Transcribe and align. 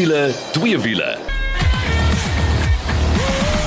wiele, 0.00 0.32
twee 0.52 0.78
wiele. 0.80 1.08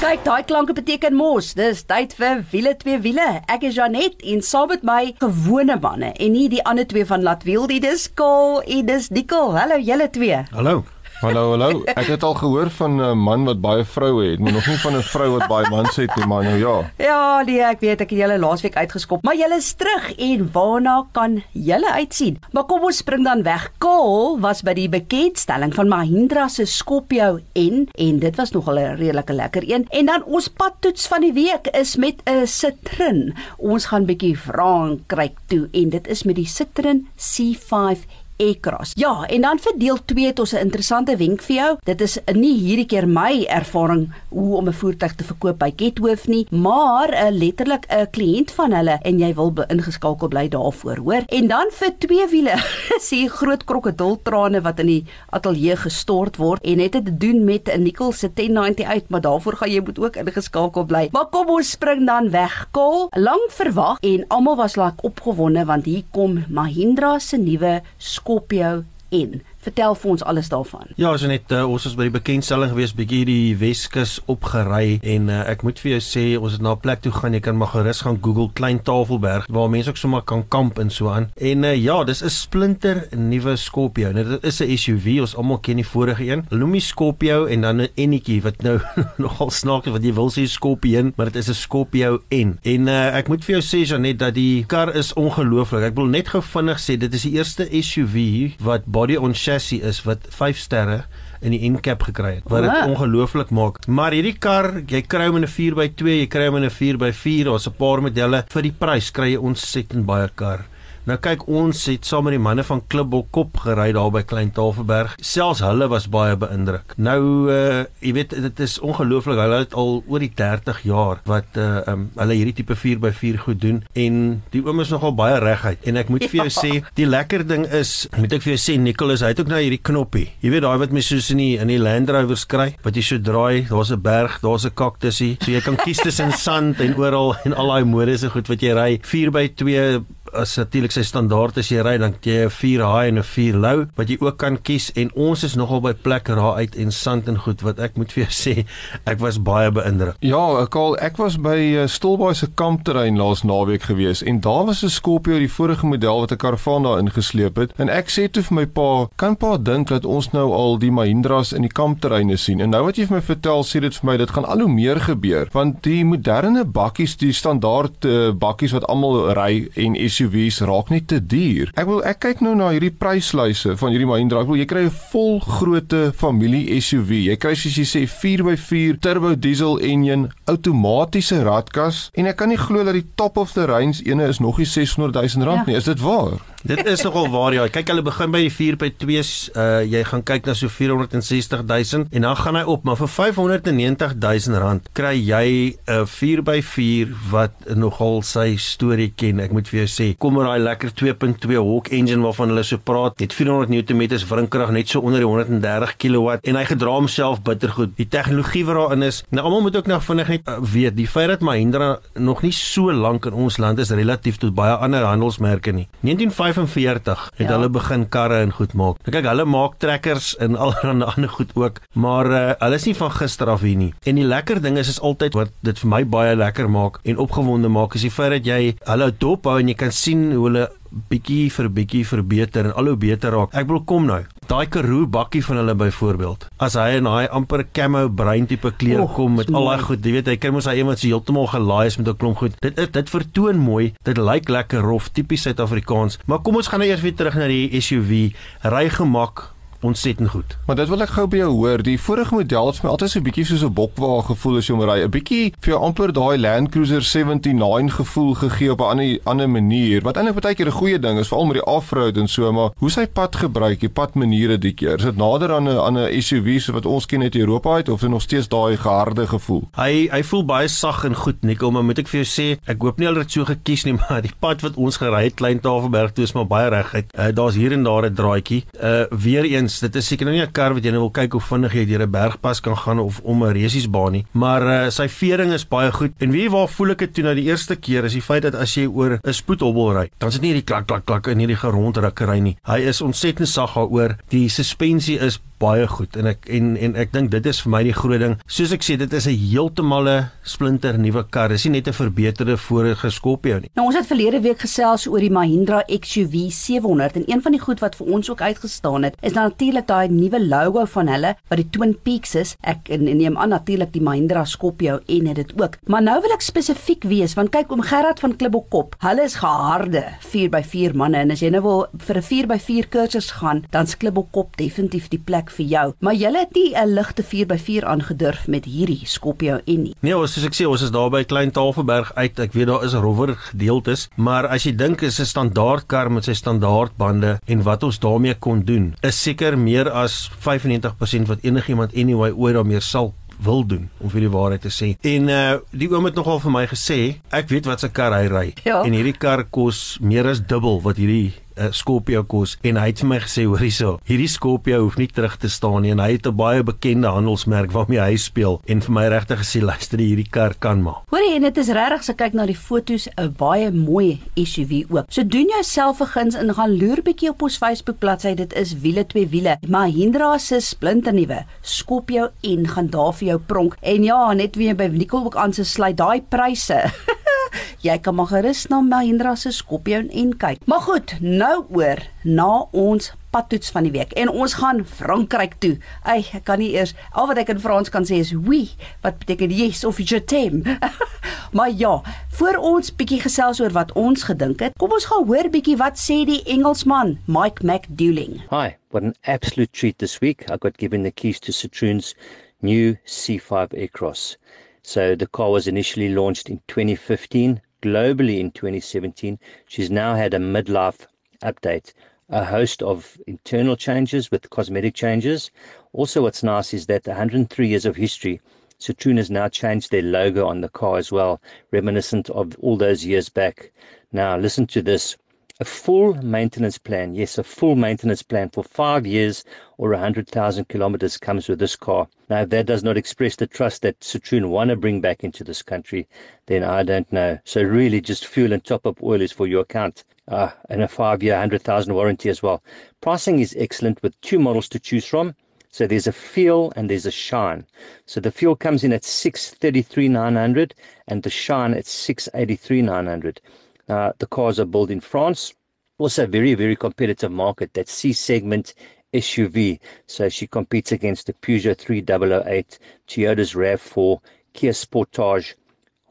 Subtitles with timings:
[0.02, 3.28] Kyk, daai klanke beteken mos, dis tyd vir wiele twee wiele.
[3.54, 7.22] Ek is Janet en saam met my gewone manne en nie die ander twee van
[7.28, 9.60] Latwiel, die dis Kol en dis Nicole.
[9.60, 10.42] Hallo julle twee.
[10.58, 10.82] Hallo.
[11.24, 11.86] Hallo, hallo.
[11.88, 14.96] Ek het al gehoor van 'n man wat baie vroue het, maar nog nie van
[14.98, 16.92] 'n vrou wat baie mans het nie, maar nou ja.
[16.98, 21.08] Ja, nee, ek weet ek het julle laasweek uitgeskop, maar julle is terug en waarna
[21.12, 22.40] kan julle uitsien?
[22.52, 23.72] Maar kom ons spring dan weg.
[23.78, 28.96] Kol was by die bekendstelling van Mahindra se Scorpio N en dit was nogal 'n
[28.96, 29.86] redelike lekker een.
[29.90, 33.34] En dan ons padtoets van die week is met 'n Citroen.
[33.58, 38.00] Ons gaan bietjie Frankryk toe en dit is met die Citroen C5
[38.38, 38.92] E-Cross.
[38.96, 41.78] Ja, en dan vir deel 2 het ons 'n interessante wenk vir jou.
[41.84, 46.28] Dit is nie hierdie keer my ervaring hoe om 'n voertuig te verkoop by Gethoof
[46.28, 50.98] nie, maar 'n uh, letterlik 'n kliënt van hulle en jy wil ingeskakel bly daarvoor,
[50.98, 51.24] hoor.
[51.28, 52.56] En dan vir twee wiele,
[53.00, 57.70] sien groot krokodiltrane wat in die ateljee gestort word en het dit te doen met
[57.70, 61.08] 'n Nickel se 1090 uit, maar daarvoor gaan jy moet ook ingeskakel bly.
[61.12, 62.68] Maar kom ons spring dan weg.
[62.72, 67.82] Kol, lank verwag en almal was laik opgewonde want hier kom Mahindra se nuwe
[68.24, 69.42] Scorpio in.
[69.64, 70.90] Vertel vir ons alles daarvan.
[71.00, 75.30] Ja, so net uh, ons was by die bekendstelling gewees bietjie die Weskus opgery en
[75.32, 77.58] uh, ek moet vir jou sê ons het na 'n plek toe gaan jy kan
[77.58, 81.32] maar gerus gaan Google Klein Tafelberg waar mense ook sommer kan kamp en so aan.
[81.38, 84.12] En uh, ja, dis 'n splinter nuwe Scorpio.
[84.12, 86.46] Nou dit is 'n SUV, ons almal ken die vorige een.
[86.50, 88.80] Lumi Scorpio en dan 'n Ennetjie wat nou
[89.24, 92.58] nogal snaaks is wat jy wil sê Scorpion, maar dit is 'n Scorpio N.
[92.62, 95.84] En uh, ek moet vir jou sê Janet dat die kar is ongelooflik.
[95.84, 99.86] Ek wil net gou vinnig sê dit is die eerste SUV wat body on chassis
[99.86, 101.04] is wat 5 sterre
[101.44, 103.82] in die NCAP gekry het wat dit ongelooflik maak.
[103.88, 107.46] Maar hierdie kar, jy kry hom in 'n 4x2, jy kry hom in 'n 4x4,
[107.46, 110.66] daar's 'n paar modelle vir die prys kry jy ontsettend baie kar.
[111.04, 114.54] Nou kyk ons het saam met die manne van Klipbok kop gery daar by Klein
[114.56, 115.18] Tafelberg.
[115.20, 116.94] Selfs hulle was baie beïndruk.
[116.96, 117.20] Nou
[117.52, 119.42] uh jy weet dit is ongelooflik.
[119.42, 123.60] Hulle het al oor die 30 jaar wat uh um hulle hierdie tipe 4x4 goed
[123.60, 124.22] doen en
[124.56, 125.84] die oom is nogal baie reguit.
[125.84, 126.56] En ek moet vir jou ja.
[126.64, 129.60] sê, die lekker ding is, moet ek vir jou sê Nicholas, hy het ook nou
[129.60, 130.30] hierdie knoppie.
[130.40, 133.04] Jy weet daai wat mens soos in die in die Land Rovers kry, wat jy
[133.10, 135.36] so draai, daar's 'n berg, daar's 'n kaktusie.
[135.44, 138.62] So jy kan kies tussen sand en oral en al daai modes en goed wat
[138.64, 138.92] jy ry.
[139.04, 143.24] 4x2 as natuurlik sy standaard as jy ry dan jy 'n 4 high en 'n
[143.24, 144.92] 4 low wat jy ook kan kies.
[144.96, 148.12] En ons is nogal by plekke raai uit en sand en goed wat ek moet
[148.12, 148.66] vir jou sê
[149.06, 150.16] ek was baie beïndruk.
[150.20, 154.84] Ja, Karl, ek was by uh, Stilbaai se kampterrein laas naweek gewees en daar was
[154.84, 157.74] 'n Scorpio die vorige model wat 'n karavaan daar ingesleep het.
[157.78, 160.92] En ek sê toe vir my pa, kan pa dink dat ons nou al die
[160.92, 162.60] Mahindras in die kampterreine sien?
[162.60, 164.70] En nou wat jy vir my vertel sê dit vir my dit gaan al hoe
[164.70, 170.62] meer gebeur want die moderne bakkies, die standaard uh, bakkies wat almal ry en SUVs
[170.68, 171.72] raak net te duur.
[171.80, 174.44] Ek wil ek kyk nou na hierdie pryslyse van hierdie Mahindra.
[174.44, 177.28] Ek wil jy kry 'n volgrootte familie SUV.
[177.30, 182.58] Jy kry soos jy sê 4x4 turbo diesel enjin, outomatiese radkas en ek kan nie
[182.58, 185.72] glo dat die top of the range ene is nog nie 600 000 rand ja.
[185.72, 185.78] nie.
[185.78, 186.40] Is dit waar?
[186.64, 187.68] Dit is nogal waar ja.
[187.68, 192.22] Kyk hulle begin by die 4x2s, uh jy gaan kyk na so 460 000 en
[192.22, 198.22] dan gaan hy op, maar vir 590 000 rand kry jy 'n 4x4 wat nogal
[198.24, 199.42] sy storie ken.
[199.44, 202.78] Ek moet vir jou sê, kom maar daai lekker 2.2 Hawk engine waarvan hulle so
[202.78, 207.42] praat, het 400 Nm wrinkrag net so onder die 130 kW en hy gedra homself
[207.46, 207.96] bittergoed.
[207.98, 211.08] Die tegnologie wat daarin is, nou almal moet ook nog vinnig net uh, weet, die
[211.08, 215.06] feit dat Mahindra nog nie so lank in ons land is relatief tot baie ander
[215.08, 215.88] handelsmerke nie.
[216.02, 217.52] 1945 het ja.
[217.56, 219.02] hulle begin karre en goed maak.
[219.04, 222.96] Nou kyk, hulle maak trekkers en allerlei ander goed ook, maar uh, hulle is nie
[222.98, 223.92] van gister af hier nie.
[224.08, 227.22] En die lekker ding is is altyd wat dit vir my baie lekker maak en
[227.22, 230.48] opgewonde maak is die feit dat jy hulle dop hou en jy kan sien hoe
[230.48, 230.68] hulle
[231.10, 233.54] bietjie vir bietjie verbeter en al hoe beter raak.
[233.58, 234.22] Ek wil kom nou.
[234.50, 236.46] Daai Karoo bakkie van hulle byvoorbeeld.
[236.62, 240.04] As hy in daai amper camo bruin tipe kleur oh, kom met al daai goed,
[240.04, 242.60] jy weet, hy kry mos hy iemand se heeltemal gelaai is met 'n klomp goed.
[242.62, 243.94] Dit dit vertoon mooi.
[244.04, 246.20] Dit lyk lekker rof, tipies Suid-Afrikaans.
[246.28, 248.36] Maar kom ons gaan nou eers weer terug na die SUV.
[248.64, 249.53] Ry gemak,
[249.84, 250.58] ontsettend goed.
[250.68, 251.84] Maar dit wil ek gou by jou hoor.
[251.84, 254.68] Die vorige model het vir my altyd so 'n bietjie soos 'n bokwa gevoel as
[254.68, 255.00] jy hom ry.
[255.04, 259.50] 'n Bietjie vir jou amper daai Land Cruiser 79 gevoel gegee op 'n ander ander
[259.50, 260.02] manier.
[260.02, 262.72] Wat eintlik baie keer 'n goeie ding is, veral met die off-road en so, maar
[262.78, 264.98] hoe sy pad gebruik, die padmaniere die keer.
[264.98, 267.90] Is dit nader aan 'n aan 'n SUV so wat ons ken uit Europa uit
[267.90, 269.70] of is dit nog steeds daai geharde gevoel?
[269.76, 272.82] Hy hy voel baie sag en goed, Nikkel, maar moet ek vir jou sê, ek
[272.82, 275.60] hoop nie hulle het so gekies nie, maar die pad wat ons gery het Klein
[275.60, 277.06] Tafelberg toe is maar baie reguit.
[277.18, 278.64] Uh, Daar's hier en daar 'n draadjie.
[278.84, 281.12] Uh weer eens eens, dit is seker nou nie 'n kar wat jy nou wil
[281.12, 284.62] kyk hoe vinnig jy deur 'n bergpas kan gaan of om 'n resiesbaan nie, maar
[284.62, 286.12] uh, sy vering is baie goed.
[286.20, 288.44] En weet jy waar voel ek dit toe nou die eerste keer is die feit
[288.44, 291.28] dat as jy oor 'n spoedhobbel ry, dan is dit nie hierdie klak klak klak
[291.28, 292.58] in hierdie gerondrukkery nie.
[292.66, 294.18] Hy is ontsettend sag daaroor.
[294.30, 297.82] Die suspensie is baie goed en ek en en ek dink dit is vir my
[297.88, 298.36] die groot ding.
[298.48, 301.50] Soos ek sê, dit is 'n heeltemal 'n splinter nuwe kar.
[301.50, 303.70] Dis nie net 'n verbeterde vorige Scorpio nie.
[303.76, 307.62] Nou ons het verlede week gesels oor die Mahindra XUV 700 en een van die
[307.62, 311.58] goed wat vir ons ook uitgestaan het, is natuurlik daai nuwe logo van hulle wat
[311.58, 312.56] die Twin Peaks is.
[312.62, 315.78] Ek neem aan natuurlik die Mahindra Scorpio en het dit ook.
[315.88, 320.04] Maar nou wil ek spesifiek wees want kyk oom Gerard van Klibbelkop, hulle is geharde
[320.20, 325.10] 4x4 manne en as jy nou wil vir 'n 4x4 kursus gaan, dan Klibbelkop definitief
[325.10, 325.94] die plek vir jou.
[326.00, 329.96] Maar jy het nie 'n ligte 4x4 aangedurf met hierdie Scorpio en nie.
[330.02, 332.40] Nee, soos ek sê, ons is daar by Klein Tafelberg uit.
[332.40, 336.24] Ek weet daar is rowwer gedeeltes, maar as jy dink is 'n standaard kar met
[336.24, 341.40] sy standaard bande en wat ons daarmee kon doen, is seker meer as 95% wat
[341.44, 343.14] enigiemand anyway ooit daarmee sal
[343.44, 344.94] wil doen om vir die waarheid te sê.
[345.02, 347.00] En uh die oom het nogal vir my gesê,
[347.34, 348.84] ek weet wat se kar hy ry Ja.
[348.86, 353.00] en hierdie kar kos meer as dubbel wat hierdie uh, Scorpio kos en hy het
[353.00, 356.12] vir my gesê hoor hierso hierdie Scorpio hoef nie terug te staan nie en hy
[356.14, 360.30] het 'n baie bekende handelsmerk waarmee hy speel en vir my regtig gesê luister hierdie
[360.30, 363.34] kar kan maar Hoorie en dit is regtig as ek kyk na die fotos 'n
[363.38, 365.06] baie mooi SUV ook.
[365.10, 368.34] So doen jouself 'n guns en gaan loer bietjie op ons Facebook bladsy.
[368.34, 369.58] Dit is wiele twee wiele.
[369.68, 373.76] Mahindra se splinternuwe Scorpio en gaan daar vir jou pronk.
[373.82, 376.92] En ja, net weer by Nicole ook aan se sluit daai pryse.
[377.88, 380.62] Jy kan maar gerus na Mahindra se Scorpio en kyk.
[380.66, 385.74] Maar goed, nou oor na ons padtoets van die week en ons gaan Frankryk toe.
[386.10, 388.68] Ey, ek kan nie eers al wat ek in Frans kan sê is oui,
[389.06, 390.78] wat beteken yes of je t'aime.
[391.58, 391.96] maar ja,
[392.38, 395.98] voor ons bietjie gesels oor wat ons gedink het, kom ons gaan hoor bietjie wat
[396.02, 398.40] sê die Engelsman, Mike McDouling.
[398.54, 400.46] Hi, what an absolute treat this week.
[400.50, 402.14] I got given the keys to Citroen's
[402.62, 404.38] new C5 Aircross.
[404.84, 409.40] So the car was initially launched in 2015, globally in 2017.
[409.66, 411.08] She's now had a midlife
[411.44, 411.94] update,
[412.30, 415.52] a host of internal changes with cosmetic changes.
[415.92, 418.42] Also, what's nice is that 103 years of history,
[418.80, 421.42] Citroen has now changed their logo on the car as well,
[421.72, 423.72] reminiscent of all those years back.
[424.12, 425.16] Now, listen to this.
[425.60, 429.44] A full maintenance plan, yes, a full maintenance plan for five years
[429.78, 432.08] or 100,000 kilometers comes with this car.
[432.30, 435.44] Now, if that does not express the trust that Citroen want to bring back into
[435.44, 436.08] this country,
[436.48, 437.38] then I don't know.
[437.46, 440.04] So, really, just fuel and top up oil is for your account.
[440.28, 442.64] Uh, and a five year, 100,000 warranty as well.
[443.02, 445.36] Pricing is excellent with two models to choose from.
[445.70, 447.66] So there's a feel and there's a shine.
[448.06, 450.76] So the feel comes in at 633,900
[451.08, 453.42] and the shine at 683,900.
[453.90, 455.54] Uh, the cars are built in France.
[455.98, 457.74] Also, very, very competitive market.
[457.74, 458.76] That C segment
[459.14, 459.80] SUV.
[460.08, 464.20] So she competes against the Peugeot 3008, Toyota's RAV4,
[464.54, 465.56] Kia Sportage,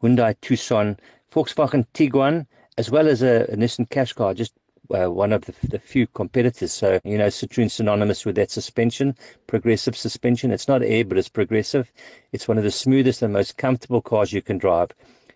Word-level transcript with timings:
Hyundai 0.02 0.34
Tucson, 0.40 0.96
Volkswagen 1.32 1.86
Tiguan, 1.94 2.46
as 2.78 2.90
well 2.90 3.08
as 3.08 3.22
a, 3.22 3.42
a 3.50 3.56
Nissan 3.56 3.88
Qashqai. 3.88 4.34
Just 4.34 4.54
uh, 4.90 5.10
one 5.10 5.32
of 5.32 5.44
the, 5.44 5.54
the 5.68 5.78
few 5.78 6.06
competitors. 6.06 6.72
So, 6.72 7.00
you 7.04 7.18
know, 7.18 7.28
Citroen 7.28 7.70
synonymous 7.70 8.24
with 8.24 8.36
that 8.36 8.50
suspension, 8.50 9.16
progressive 9.46 9.96
suspension. 9.96 10.50
It's 10.50 10.68
not 10.68 10.82
air, 10.82 11.04
but 11.04 11.18
it's 11.18 11.28
progressive. 11.28 11.90
It's 12.32 12.48
one 12.48 12.58
of 12.58 12.64
the 12.64 12.70
smoothest 12.70 13.22
and 13.22 13.32
most 13.32 13.56
comfortable 13.56 14.02
cars 14.02 14.32
you 14.32 14.42
can 14.42 14.58
drive. 14.58 14.90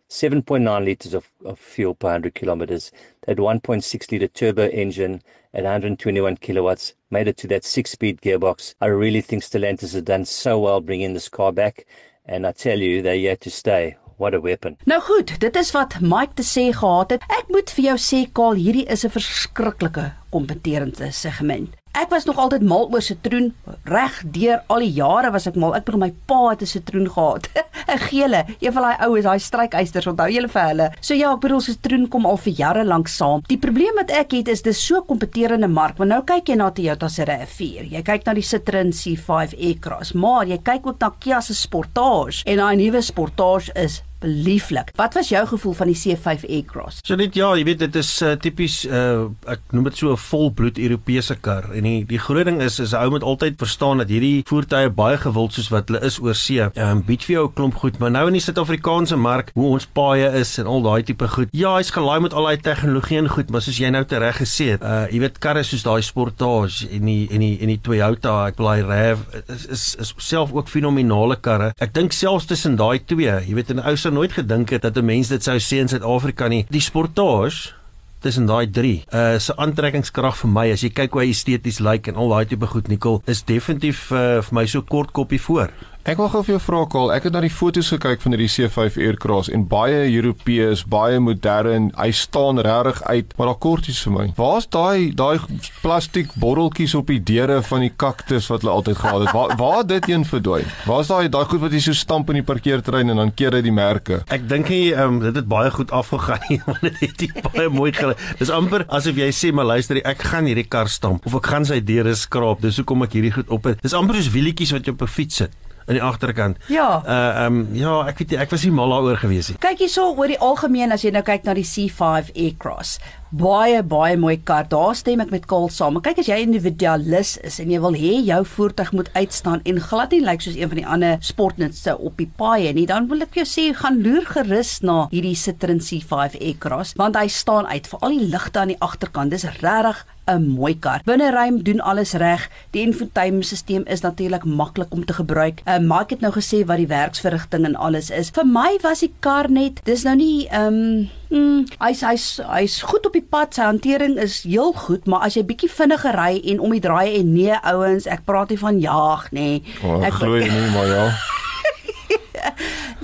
7.9 0.09 0.85
liters 0.85 1.15
of, 1.15 1.29
of 1.45 1.59
fuel 1.59 1.95
per 1.95 2.09
100 2.09 2.35
kilometers. 2.35 2.93
That 3.27 3.39
1.6 3.39 4.13
liter 4.13 4.29
turbo 4.29 4.69
engine 4.69 5.23
at 5.53 5.65
121 5.65 6.37
kilowatts 6.37 6.95
made 7.11 7.27
it 7.27 7.37
to 7.39 7.49
that 7.49 7.65
six 7.65 7.91
speed 7.91 8.21
gearbox. 8.21 8.75
I 8.81 8.87
really 8.87 9.21
think 9.21 9.43
Stellantis 9.43 9.95
has 9.95 10.03
done 10.03 10.25
so 10.25 10.61
well 10.61 10.81
bringing 10.81 11.15
this 11.15 11.29
car 11.29 11.53
back. 11.53 11.87
And 12.25 12.47
I 12.47 12.53
tell 12.53 12.79
you, 12.79 13.03
they're 13.03 13.17
here 13.17 13.37
to 13.37 13.51
stay. 13.51 13.97
What 14.17 14.35
a 14.35 14.41
weapon. 14.41 14.77
Nou 14.85 15.01
goed, 15.01 15.41
dit 15.41 15.57
is 15.57 15.71
wat 15.77 15.99
Mike 16.01 16.35
te 16.35 16.45
sê 16.45 16.71
gehad 16.73 17.11
het. 17.11 17.25
Ek 17.29 17.51
moet 17.53 17.71
vir 17.77 17.85
jou 17.91 17.97
sê, 18.01 18.23
Kaal, 18.33 18.57
hierdie 18.57 18.87
is 18.89 19.05
'n 19.05 19.13
verskriklike 19.13 20.13
kompeterende 20.33 21.13
segment. 21.13 21.75
Ek 21.97 22.11
was 22.13 22.27
nog 22.29 22.37
altyd 22.37 22.63
mal 22.63 22.91
oor 22.93 23.01
sitroen. 23.01 23.55
Reg 23.89 24.19
deur 24.29 24.61
al 24.69 24.83
die 24.85 24.93
jare 24.93 25.31
was 25.33 25.47
ek 25.47 25.57
mal. 25.57 25.73
Ek 25.75 25.87
bedoel 25.87 26.01
my 26.01 26.13
pa 26.27 26.51
het 26.51 26.61
'n 26.63 26.67
sitroen 26.67 27.09
gehad. 27.09 27.49
'n 27.89 27.99
Gele, 27.99 28.45
een 28.61 28.73
van 28.73 28.83
daai 28.83 28.97
oues, 29.07 29.25
daai 29.25 29.39
strykeisters, 29.39 30.07
onthou 30.07 30.29
julle 30.29 30.49
vir 30.49 30.63
hulle. 30.69 30.91
So 31.01 31.15
ja, 31.15 31.33
ek 31.33 31.41
bedoel 31.41 31.61
sitroen 31.61 32.09
kom 32.09 32.27
al 32.27 32.37
vir 32.37 32.53
jare 32.53 32.85
lank 32.85 33.09
saam. 33.09 33.43
Die 33.49 33.59
probleem 33.59 33.95
wat 33.97 34.11
ek 34.11 34.33
het 34.33 34.49
is 34.49 34.63
dis 34.63 34.87
so 34.87 35.03
kompeterende 35.03 35.69
mark. 35.69 35.97
Want 35.97 36.11
nou 36.11 36.23
kyk 36.23 36.49
jy 36.49 36.57
na 36.57 36.71
Toyota 36.71 37.09
se 37.09 37.25
RAV4. 37.25 37.89
Jy 37.91 38.03
kyk 38.03 38.27
na 38.27 38.35
die 38.35 38.43
Citroen 38.43 38.93
C5 38.93 39.55
Aircross, 39.57 40.13
maar 40.13 40.47
jy 40.47 40.59
kyk 40.59 40.87
ook 40.87 41.01
na 41.01 41.11
Kia 41.19 41.41
se 41.41 41.55
Sportage 41.55 42.45
en 42.45 42.57
daai 42.57 42.77
nuwe 42.77 43.01
Sportage 43.03 43.73
is 43.75 44.03
lieflik. 44.21 44.91
Wat 44.97 45.15
was 45.15 45.29
jou 45.29 45.47
gevoel 45.47 45.73
van 45.73 45.87
die 45.87 45.97
C5 45.97 46.47
Aircross? 46.49 47.01
So 47.05 47.15
net 47.19 47.35
ja, 47.35 47.53
jy 47.57 47.65
weet 47.69 47.79
dit 47.85 47.97
is 48.01 48.11
uh, 48.23 48.35
tipies 48.41 48.85
uh, 48.89 49.27
ek 49.51 49.61
noem 49.77 49.91
dit 49.91 50.01
so 50.01 50.13
'n 50.13 50.21
volbloed 50.21 50.79
Europese 50.79 51.37
kar 51.41 51.71
en 51.73 51.83
die 51.83 52.05
die 52.07 52.19
groot 52.19 52.47
ding 52.47 52.61
is 52.63 52.79
is 52.81 52.93
'n 52.93 53.03
ou 53.03 53.11
moet 53.11 53.23
altyd 53.23 53.59
verstaan 53.59 53.99
dat 53.99 54.09
hierdie 54.09 54.43
voertuie 54.47 54.91
baie 54.91 55.19
gewild 55.19 55.53
soos 55.53 55.69
wat 55.69 55.89
hulle 55.89 56.01
is 56.05 56.19
oor 56.21 56.35
see. 56.35 56.61
Ehm 56.61 56.99
um, 56.99 57.03
bied 57.03 57.25
vir 57.25 57.35
jou 57.35 57.47
'n 57.49 57.53
klomp 57.53 57.75
goed, 57.75 57.99
maar 57.99 58.11
nou 58.11 58.27
in 58.27 58.33
die 58.33 58.41
Suid-Afrikaanse 58.41 59.17
mark, 59.17 59.51
hoe 59.55 59.69
ons 59.71 59.87
paaie 59.87 60.33
is 60.41 60.59
en 60.59 60.67
al 60.67 60.83
daai 60.83 61.03
tipe 61.03 61.29
goed. 61.29 61.49
Ja, 61.53 61.77
hy's 61.77 61.91
gelaai 61.91 62.21
met 62.21 62.33
al 62.33 62.45
daai 62.45 62.57
tegnologie 62.57 63.19
en 63.19 63.29
goed, 63.29 63.51
maar 63.51 63.63
soos 63.63 63.79
jy 63.79 63.91
nou 63.91 64.05
tereg 64.05 64.37
gesê 64.37 64.71
het, 64.77 64.83
uh 64.83 65.07
jy 65.11 65.21
weet 65.21 65.39
karre 65.39 65.63
soos 65.63 65.83
daai 65.83 66.03
Sportage 66.03 66.89
en 66.91 67.05
die 67.05 67.29
en 67.31 67.41
die 67.41 67.59
en 67.61 67.69
die 67.69 67.81
Toyota, 67.81 68.47
ek 68.49 68.59
hy 68.59 68.81
RAV 68.81 69.19
is, 69.49 69.67
is 69.67 69.97
is 70.01 70.15
self 70.19 70.53
ook 70.53 70.69
fenominale 70.69 71.37
karre. 71.37 71.73
Ek 71.79 71.95
dink 71.95 72.13
selfs 72.13 72.47
tussen 72.47 72.77
daai 72.77 72.99
twee, 73.05 73.31
jy 73.47 73.55
weet 73.55 73.71
'n 73.71 73.81
ou 73.81 73.97
sou 74.07 74.15
nooit 74.15 74.37
gedink 74.37 74.71
het 74.71 74.85
dat 74.87 74.97
'n 74.97 75.05
mens 75.05 75.29
dit 75.29 75.43
sou 75.43 75.59
sê 75.59 75.83
in 75.83 75.89
Suid-Afrika 75.89 76.49
nie. 76.49 76.65
Die 76.71 76.81
Sportage 76.81 77.75
tussen 78.21 78.47
daai 78.47 78.71
drie. 78.71 79.05
Uh 79.13 79.39
se 79.39 79.57
aantrekkingskrag 79.57 80.37
vir 80.37 80.51
my 80.51 80.71
as 80.73 80.83
jy 80.83 80.91
kyk 80.91 81.13
hoe 81.13 81.23
hy 81.23 81.31
esteties 81.31 81.81
lyk 81.81 82.07
en 82.07 82.17
al 82.17 82.29
daai 82.29 82.47
tipe 82.47 82.67
goed 82.67 82.89
Nicole 82.89 83.21
is 83.27 83.43
definitief 83.43 84.11
uh, 84.13 84.43
vir 84.43 84.55
my 84.55 84.67
so 84.67 84.83
kort 84.83 85.13
koppie 85.13 85.41
voor. 85.41 85.71
Ek 86.07 86.21
wil 86.23 86.29
gou 86.31 86.39
vir 86.47 86.53
jou 86.55 86.61
vra 86.63 86.81
Karl, 86.87 87.09
ek 87.11 87.25
het 87.27 87.35
na 87.35 87.41
die 87.43 87.51
foto's 87.51 87.89
gekyk 87.91 88.21
van 88.23 88.37
hierdie 88.37 88.47
C5 88.47 88.95
Aircraft 89.03 89.51
en 89.51 89.65
baie 89.67 90.05
Europeërs, 90.07 90.85
baie 90.87 91.17
modern. 91.19 91.89
Hy 91.99 92.13
staan 92.15 92.63
regtig 92.63 93.01
uit, 93.11 93.33
maar 93.35 93.51
daar 93.51 93.59
korties 93.65 93.99
vir 94.05 94.15
my. 94.15 94.27
Waar's 94.39 94.69
daai 94.71 95.11
daai 95.19 95.43
plastiek 95.83 96.31
botteltjies 96.39 96.95
op 96.95 97.11
die 97.11 97.19
deure 97.19 97.57
van 97.67 97.83
die 97.83 97.91
kaktus 97.91 98.47
wat 98.53 98.63
hulle 98.63 98.77
altyd 98.77 99.01
gehad 99.01 99.25
het? 99.25 99.33
Waar 99.35 99.57
waar 99.59 99.83
dit 99.91 100.07
een 100.13 100.29
verdwyn? 100.31 100.71
Waar's 100.87 101.11
daai 101.11 101.27
daai 101.27 101.43
goed 101.51 101.65
wat 101.67 101.75
jy 101.75 101.83
so 101.89 101.99
stamp 102.05 102.31
in 102.31 102.39
die 102.39 102.47
parkeerterrein 102.53 103.11
en 103.11 103.25
dan 103.25 103.35
keer 103.35 103.59
hy 103.59 103.65
die 103.67 103.75
merke? 103.75 104.21
Ek 104.31 104.47
dink 104.47 104.71
jy 104.71 104.95
um, 104.95 105.19
dit 105.27 105.35
het 105.35 105.51
baie 105.51 105.75
goed 105.75 105.91
afgegaan 105.91 106.47
nie, 106.47 106.63
want 106.71 106.87
dit 106.87 107.03
het 107.03 107.27
nie 107.27 107.47
baie 107.51 107.69
mooi 107.81 107.91
gelyk. 107.99 108.23
Dis 108.39 108.55
amper 108.55 108.87
asof 108.87 109.19
jy 109.19 109.33
sê 109.35 109.51
maar 109.51 109.73
luister, 109.75 109.99
ek 110.07 110.23
gaan 110.31 110.47
hierdie 110.47 110.71
kar 110.71 110.87
stamp 110.87 111.27
of 111.27 111.41
ek 111.43 111.51
gaan 111.51 111.67
sy 111.67 111.83
deure 111.83 112.15
skraap. 112.15 112.63
Dis 112.63 112.79
hoekom 112.79 113.03
ek 113.11 113.19
hierdie 113.19 113.35
goed 113.41 113.51
op 113.51 113.73
het. 113.73 113.83
Dis 113.83 113.99
amper 113.99 114.23
soos 114.23 114.31
wielietjies 114.39 114.79
wat 114.79 114.87
jy 114.87 114.95
op 114.95 115.03
'n 115.03 115.17
fiets 115.19 115.43
sit 115.43 115.63
aan 115.87 115.99
die 115.99 116.03
agterkant. 116.03 116.59
Ja. 116.73 117.03
Uh 117.07 117.45
ehm 117.45 117.61
um, 117.61 117.69
ja, 117.77 118.01
ek 118.11 118.19
weet 118.19 118.35
nie, 118.35 118.39
ek 118.43 118.51
was 118.51 118.65
nie 118.67 118.73
mal 118.75 118.91
daaroor 118.91 119.21
gewees 119.23 119.51
nie. 119.51 119.59
Kyk 119.63 119.85
hierso 119.85 120.09
oor 120.15 120.31
die 120.31 120.41
algemeen 120.43 120.95
as 120.95 121.05
jy 121.07 121.13
nou 121.15 121.23
kyk 121.27 121.47
na 121.47 121.55
die 121.55 121.67
C5 121.67 122.33
Aircross. 122.35 122.99
Baie 123.37 123.83
baie 123.83 124.17
mooi 124.17 124.37
kar. 124.39 124.67
Daar 124.71 124.95
stem 124.99 125.21
ek 125.23 125.31
met 125.35 125.47
Kaal 125.51 125.69
saam. 125.75 125.97
Maar 125.97 126.09
kyk 126.09 126.23
as 126.23 126.31
jy 126.31 126.39
'n 126.41 126.49
individualis 126.51 127.37
is 127.43 127.61
en 127.61 127.71
jy 127.71 127.81
wil 127.81 127.95
hê 127.95 128.15
jou 128.25 128.43
voertuig 128.45 128.93
moet 128.93 129.11
uitstaan 129.15 129.61
en 129.65 129.81
glad 129.81 130.11
nie 130.11 130.25
lyk 130.25 130.41
soos 130.41 130.57
een 130.57 130.69
van 130.69 130.79
die 130.79 130.87
ander 130.87 131.17
sportnutse 131.21 131.99
op 131.99 132.17
die 132.17 132.31
paaie 132.37 132.73
nie, 132.73 132.87
dan 132.87 133.09
wil 133.09 133.23
ek 133.23 133.35
jou 133.35 133.45
sê 133.45 133.75
gaan 133.75 134.03
loer 134.03 134.27
gerus 134.27 134.81
na 134.83 135.09
hierdie 135.11 135.37
Citroen 135.37 135.81
C5 135.81 136.39
Aircross 136.41 136.95
want 136.97 137.17
hy 137.17 137.29
staan 137.29 137.67
uit 137.67 137.87
vir 137.87 137.99
al 138.01 138.19
die 138.19 138.29
ligte 138.31 138.59
aan 138.59 138.69
die 138.69 138.81
agterkant. 138.81 139.31
Dis 139.31 139.45
regtig 139.45 140.05
'n 140.27 140.47
mooi 140.47 140.79
kar. 140.79 141.01
Binneruim 141.05 141.63
doen 141.63 141.81
alles 141.81 142.13
reg. 142.13 142.49
Die 142.71 142.83
infotainmentstelsel 142.83 143.83
is 143.85 144.01
natuurlik 144.01 144.45
maklik 144.45 144.93
om 144.93 145.05
te 145.05 145.13
gebruik. 145.13 145.61
Uh, 145.65 145.79
maar 145.79 146.03
ek 146.03 146.11
het 146.11 146.21
nou 146.21 146.33
gesê 146.33 146.65
wat 146.67 146.77
die 146.77 146.87
werksverrigting 146.87 147.65
en 147.65 147.77
alles 147.77 148.11
is. 148.11 148.31
Vir 148.31 148.47
my 148.47 148.79
was 148.83 149.01
die 149.01 149.13
kar 149.21 149.51
net, 149.51 149.81
dis 149.85 150.03
nou 150.03 150.17
nie 150.17 150.49
ehm 150.49 150.67
um, 150.67 151.09
mm, 151.31 151.65
hy's 151.79 152.01
hy's 152.01 152.27
hy's 152.47 152.83
goed 152.83 153.07
op 153.07 153.13
die 153.13 153.27
pad. 153.31 153.55
Sy 153.55 153.63
hantering 153.63 154.19
is 154.19 154.43
heel 154.43 154.73
goed, 154.73 155.07
maar 155.07 155.21
as 155.21 155.35
jy 155.35 155.45
bietjie 155.45 155.71
vinniger 155.71 156.15
ry 156.15 156.41
en 156.45 156.61
om 156.61 156.71
die 156.71 156.81
draai 156.81 157.19
en 157.21 157.33
nee 157.33 157.55
ouens, 157.63 158.07
ek 158.07 158.25
praat 158.25 158.51
nie 158.51 158.59
van 158.59 158.81
jaag 158.81 159.31
nê. 159.33 159.63
Oh, 159.85 160.03
Ek 160.05 160.13
glo 160.13 160.39
nie 160.39 160.71
maar 160.75 160.87
ja. 160.87 161.09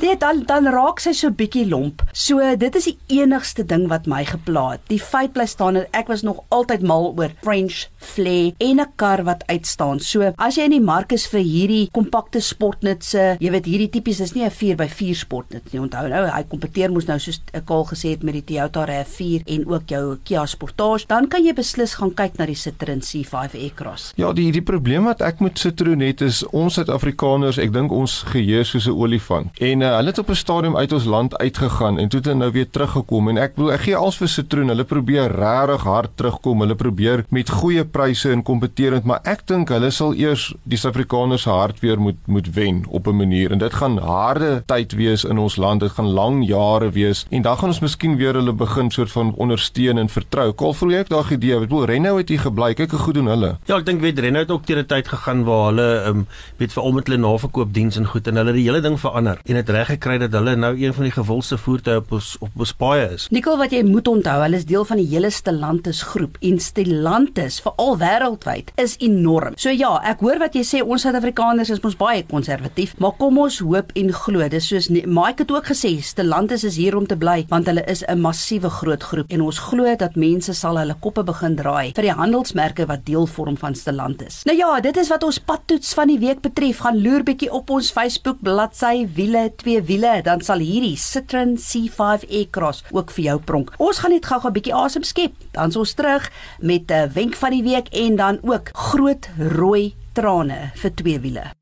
Nee, 0.02 0.16
dan 0.18 0.42
dan 0.47 0.66
raak 0.66 0.99
sy 0.99 1.12
so 1.14 1.30
bietjie 1.30 1.62
lomp. 1.71 2.00
So 2.11 2.42
dit 2.59 2.75
is 2.75 2.88
die 2.88 3.21
enigste 3.21 3.62
ding 3.62 3.85
wat 3.87 4.09
my 4.11 4.25
gepla 4.26 4.64
het. 4.73 4.82
Die 4.90 4.99
feit 4.99 5.30
bly 5.37 5.44
staan 5.47 5.76
dat 5.78 5.94
ek 5.94 6.09
was 6.11 6.25
nog 6.26 6.40
altyd 6.50 6.82
mal 6.82 7.12
oor 7.14 7.30
French 7.44 7.85
flair 8.02 8.50
en 8.59 8.80
'n 8.80 8.90
kar 8.97 9.23
wat 9.23 9.44
uitstaan. 9.47 10.00
So 10.00 10.32
as 10.37 10.56
jy 10.56 10.64
in 10.64 10.75
die 10.75 10.80
mark 10.80 11.12
is 11.12 11.26
vir 11.26 11.40
hierdie 11.40 11.88
kompakte 11.92 12.40
sportnutse, 12.40 13.37
jy 13.38 13.50
weet 13.50 13.66
hierdie 13.66 13.90
tipies 13.90 14.21
is 14.21 14.35
nie 14.35 14.42
'n 14.42 14.50
4x4 14.50 15.14
sportnut 15.14 15.73
nie. 15.73 15.80
Onthou 15.80 16.09
nou, 16.09 16.26
hy 16.26 16.42
kompeteer 16.49 16.90
mos 16.90 17.06
nou 17.06 17.18
soos 17.18 17.40
ek 17.52 17.71
al 17.71 17.85
gesê 17.85 18.11
het 18.11 18.25
met 18.25 18.35
die 18.35 18.42
Toyota 18.42 18.85
RAV4 18.85 19.42
en 19.47 19.66
ook 19.68 19.87
jou 19.87 20.18
Kia 20.25 20.47
Sportage, 20.47 21.06
dan 21.06 21.28
kan 21.28 21.44
jy 21.44 21.52
beslis 21.52 21.94
gaan 21.94 22.14
kyk 22.14 22.38
na 22.38 22.47
die 22.47 22.56
Citroen 22.56 23.00
C5 23.00 23.54
Aircross. 23.54 24.12
Ja, 24.16 24.32
die 24.32 24.50
die 24.50 24.62
probleem 24.62 25.04
wat 25.04 25.21
ek 25.21 25.40
met 25.40 25.59
Citroen 25.59 26.00
het 26.00 26.21
is 26.21 26.42
ons 26.50 26.75
Suid-Afrikaners, 26.75 27.59
ek 27.59 27.73
dink 27.73 27.92
ons 27.92 28.23
geheue 28.23 28.64
soos 28.64 28.87
'n 28.87 28.90
olifant. 28.90 29.47
En 29.61 29.80
uh, 29.80 29.91
hulle 29.96 30.12
het 30.12 30.18
op 30.18 30.30
'n 30.30 30.34
stadium 30.34 30.76
uit 30.76 30.92
ons 30.92 31.04
land 31.04 31.38
uitgegaan 31.38 31.99
en 31.99 32.08
toe 32.08 32.18
het 32.18 32.28
hulle 32.28 32.38
nou 32.38 32.52
weer 32.52 32.70
teruggekom 32.70 33.28
en 33.28 33.37
ek 33.37 33.54
bedoel 33.54 33.72
ek 33.72 33.80
gee 33.80 33.96
als 33.96 34.16
vir 34.16 34.28
Citroen, 34.28 34.68
hulle 34.68 34.84
probeer 34.84 35.32
regtig 35.32 35.82
hard 35.82 36.11
terugkom. 36.14 36.61
Hulle 36.61 36.75
probeer 36.75 37.25
met 37.28 37.50
goeie 37.50 37.84
pryse 37.84 38.30
en 38.30 38.42
kompeterend, 38.42 39.04
maar 39.04 39.20
ek 39.25 39.46
dink 39.46 39.68
hulle 39.68 39.90
sal 39.90 40.14
eers 40.14 40.54
die 40.62 40.78
Suid-Afrikaners 40.78 41.44
hart 41.44 41.80
weer 41.80 42.00
moet 42.00 42.16
moet 42.26 42.49
wen 42.54 42.84
op 42.88 43.06
'n 43.06 43.16
manier 43.16 43.52
en 43.52 43.58
dit 43.58 43.75
gaan 43.75 43.99
harde 43.99 44.62
tyd 44.66 44.92
wees 44.92 45.25
in 45.25 45.38
ons 45.38 45.56
land. 45.56 45.80
Dit 45.80 45.90
gaan 45.90 46.06
lang 46.06 46.46
jare 46.46 46.90
wees 46.90 47.26
en 47.30 47.42
dan 47.42 47.56
gaan 47.56 47.68
ons 47.68 47.80
miskien 47.80 48.16
weer 48.16 48.34
hulle 48.34 48.52
begin 48.52 48.90
soort 48.90 49.11
van 49.11 49.34
ondersteun 49.37 49.99
en 49.99 50.08
vertrou. 50.08 50.52
Kol 50.52 50.75
jy 50.90 50.99
ek 50.99 51.08
daai 51.08 51.30
idee? 51.30 51.54
Ek 51.54 51.68
bedoel 51.68 51.84
Renault 51.84 52.18
het 52.18 52.28
hier 52.28 52.40
gebly. 52.40 52.75
Kyk 52.75 52.90
hoe 52.90 53.00
goed 53.00 53.14
doen 53.14 53.26
hulle. 53.26 53.56
Ja, 53.66 53.76
ek 53.76 53.87
dink 53.87 54.00
weet 54.00 54.18
Renault 54.18 54.49
het 54.49 54.50
ook 54.50 54.66
deur 54.66 54.78
'n 54.78 54.87
tyd 54.87 55.08
gegaan 55.08 55.44
waar 55.44 55.66
hulle 55.66 56.04
um, 56.06 56.26
weet 56.56 56.72
veral 56.72 56.92
met 56.92 57.06
hulle 57.06 57.18
naverkoopdiens 57.18 57.96
en 57.96 58.06
goed 58.06 58.26
en 58.26 58.37
hulle 58.37 58.52
het 58.52 58.56
die 58.56 58.66
hele 58.68 58.80
ding 58.80 58.99
verander 59.00 59.38
en 59.44 59.56
het 59.56 59.68
reg 59.82 59.96
gekry 59.96 60.18
dat 60.22 60.34
hulle 60.36 60.54
nou 60.56 60.72
een 60.78 60.94
van 60.94 61.06
die 61.08 61.12
gewildste 61.14 61.58
voertuie 61.58 61.98
op 61.98 62.12
ons 62.14 62.28
op 62.42 62.62
ons 62.62 62.72
paaie 62.78 63.06
is. 63.16 63.26
Nikkel 63.34 63.58
wat 63.58 63.72
jy 63.74 63.82
moet 63.86 64.08
onthou, 64.08 64.36
hulle 64.44 64.58
is 64.60 64.66
deel 64.68 64.84
van 64.86 65.00
die 65.00 65.06
hele 65.10 65.30
Stellantis 65.32 66.02
groep 66.12 66.36
en 66.44 66.60
Stellantis 66.62 67.58
veral 67.64 67.96
wêreldwyd 67.98 68.72
is 68.82 68.94
enorm. 69.02 69.56
So 69.60 69.72
ja, 69.74 69.96
ek 70.08 70.22
hoor 70.22 70.38
wat 70.42 70.56
jy 70.58 70.62
sê 70.66 70.82
ons 70.82 71.02
Suid-Afrikaners 71.02 71.72
is 71.74 71.82
mos 71.82 71.96
baie 71.98 72.22
konservatief, 72.28 72.94
maar 73.02 73.16
kom 73.18 73.40
ons 73.42 73.58
hoop 73.64 73.90
en 73.98 74.12
glo. 74.14 74.46
Dis 74.52 74.68
soos 74.70 74.88
Mike 74.92 75.42
het 75.42 75.54
ook 75.54 75.72
gesê, 75.72 75.96
Stellantis 76.02 76.66
is 76.68 76.78
hier 76.78 76.96
om 76.98 77.08
te 77.08 77.18
bly 77.18 77.42
want 77.50 77.66
hulle 77.70 77.84
is 77.90 78.04
'n 78.06 78.20
massiewe 78.20 78.70
groot 78.70 79.02
groep 79.02 79.26
en 79.30 79.42
ons 79.42 79.58
glo 79.58 79.96
dat 79.96 80.16
mense 80.16 80.54
sal 80.54 80.78
hulle 80.78 80.94
koppe 81.00 81.24
begin 81.24 81.56
draai 81.56 81.92
vir 81.96 82.06
die 82.08 82.16
handelsmerke 82.22 82.86
wat 82.86 83.04
deel 83.04 83.26
vorm 83.26 83.56
van 83.56 83.74
Stellantis. 83.74 84.42
Nou 84.44 84.56
ja, 84.56 84.80
dit 84.80 84.96
is 84.96 85.08
wat 85.08 85.24
ons 85.24 85.38
padtoets 85.38 85.94
van 85.94 86.08
die 86.08 86.18
week 86.18 86.40
betref. 86.40 86.78
Gaan 86.78 87.02
loer 87.02 87.22
bietjie 87.22 87.50
op 87.52 87.70
ons 87.70 87.90
Facebook 87.90 88.38
bladsy 88.42 89.06
wiele 89.14 89.50
twee 89.72 89.82
wiele, 89.88 90.20
dan 90.20 90.42
sal 90.44 90.60
hierdie 90.60 90.98
Citroen 91.00 91.54
C5 91.56 92.26
Aircross 92.28 92.82
ook 92.92 93.12
vir 93.16 93.24
jou 93.30 93.36
pronk. 93.40 93.72
Ons 93.80 94.02
gaan 94.02 94.12
net 94.12 94.26
gou-gou 94.28 94.50
'n 94.50 94.56
bietjie 94.58 94.74
asem 94.74 95.02
skep. 95.02 95.32
Dan 95.52 95.68
is 95.68 95.76
ons 95.76 95.94
terug 95.94 96.30
met 96.60 96.90
'n 96.90 97.12
wenk 97.14 97.34
van 97.34 97.50
die 97.50 97.62
week 97.62 97.88
en 97.88 98.16
dan 98.16 98.38
ook 98.42 98.68
groot 98.72 99.28
rooi 99.38 99.94
trane 100.12 100.70
vir 100.74 100.94
twee 100.94 101.20
wiele. 101.20 101.62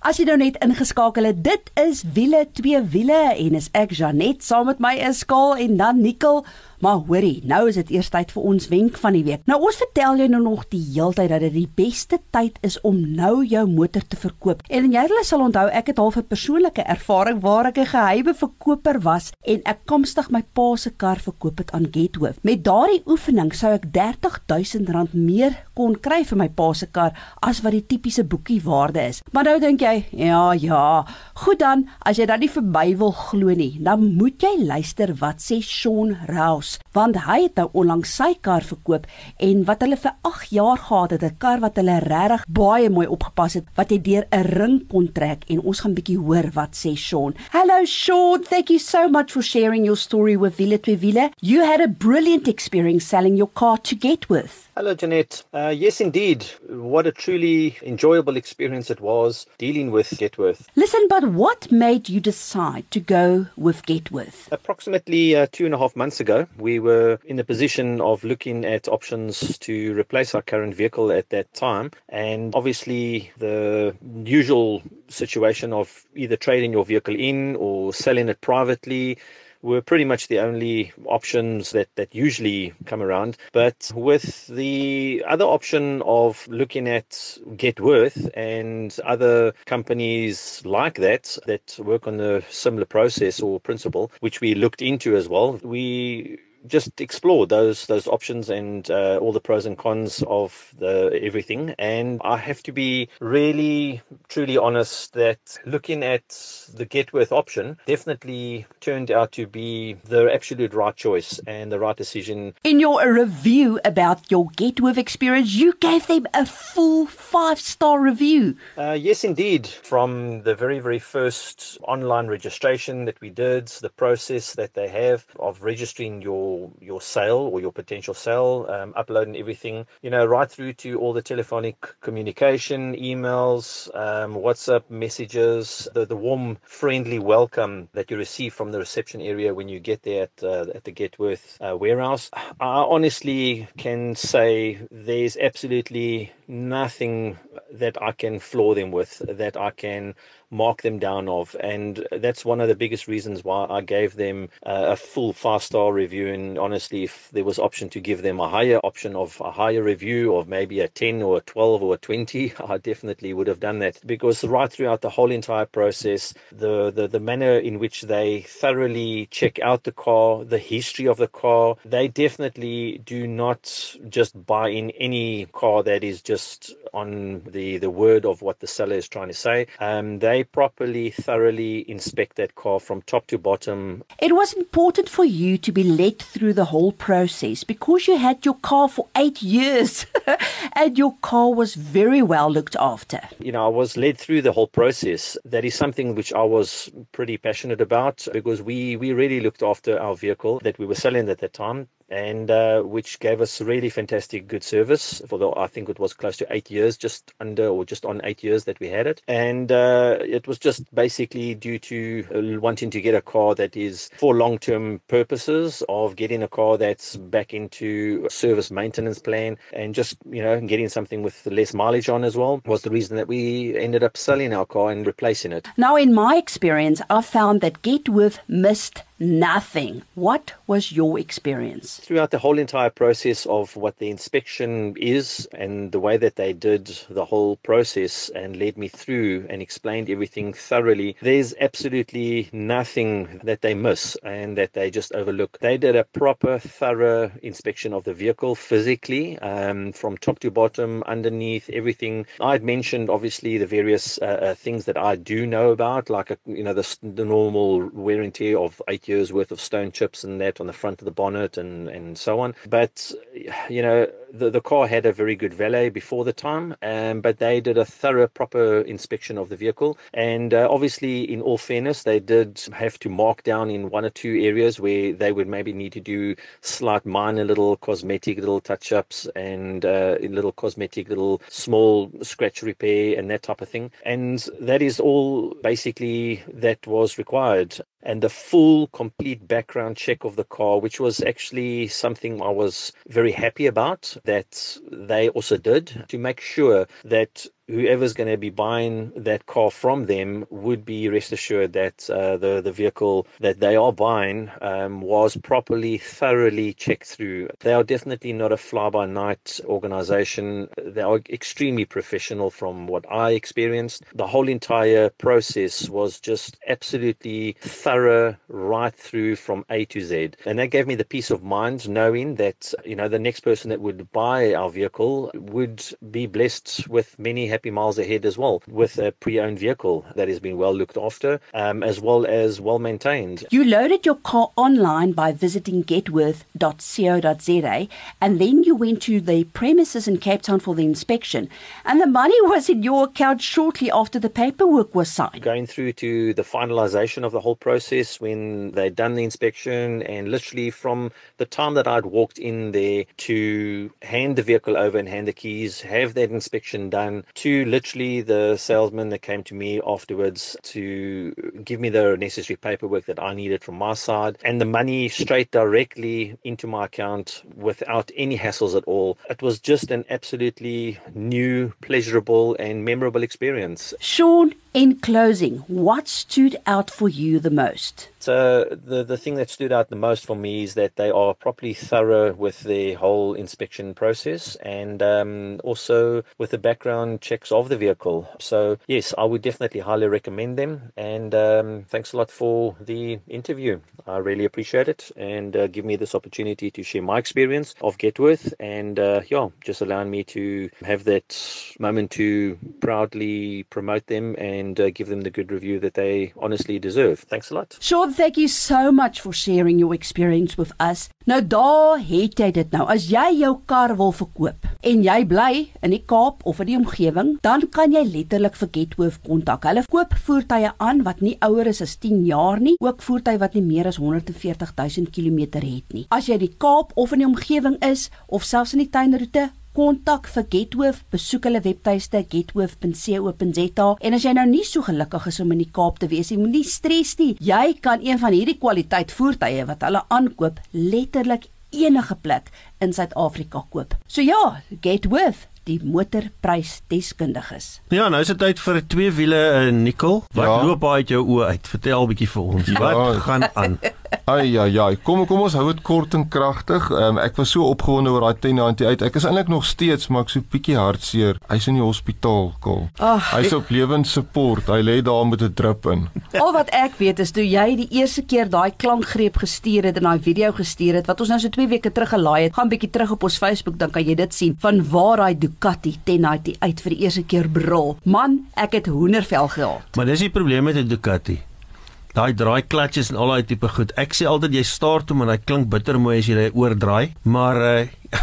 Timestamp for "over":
354.76-354.98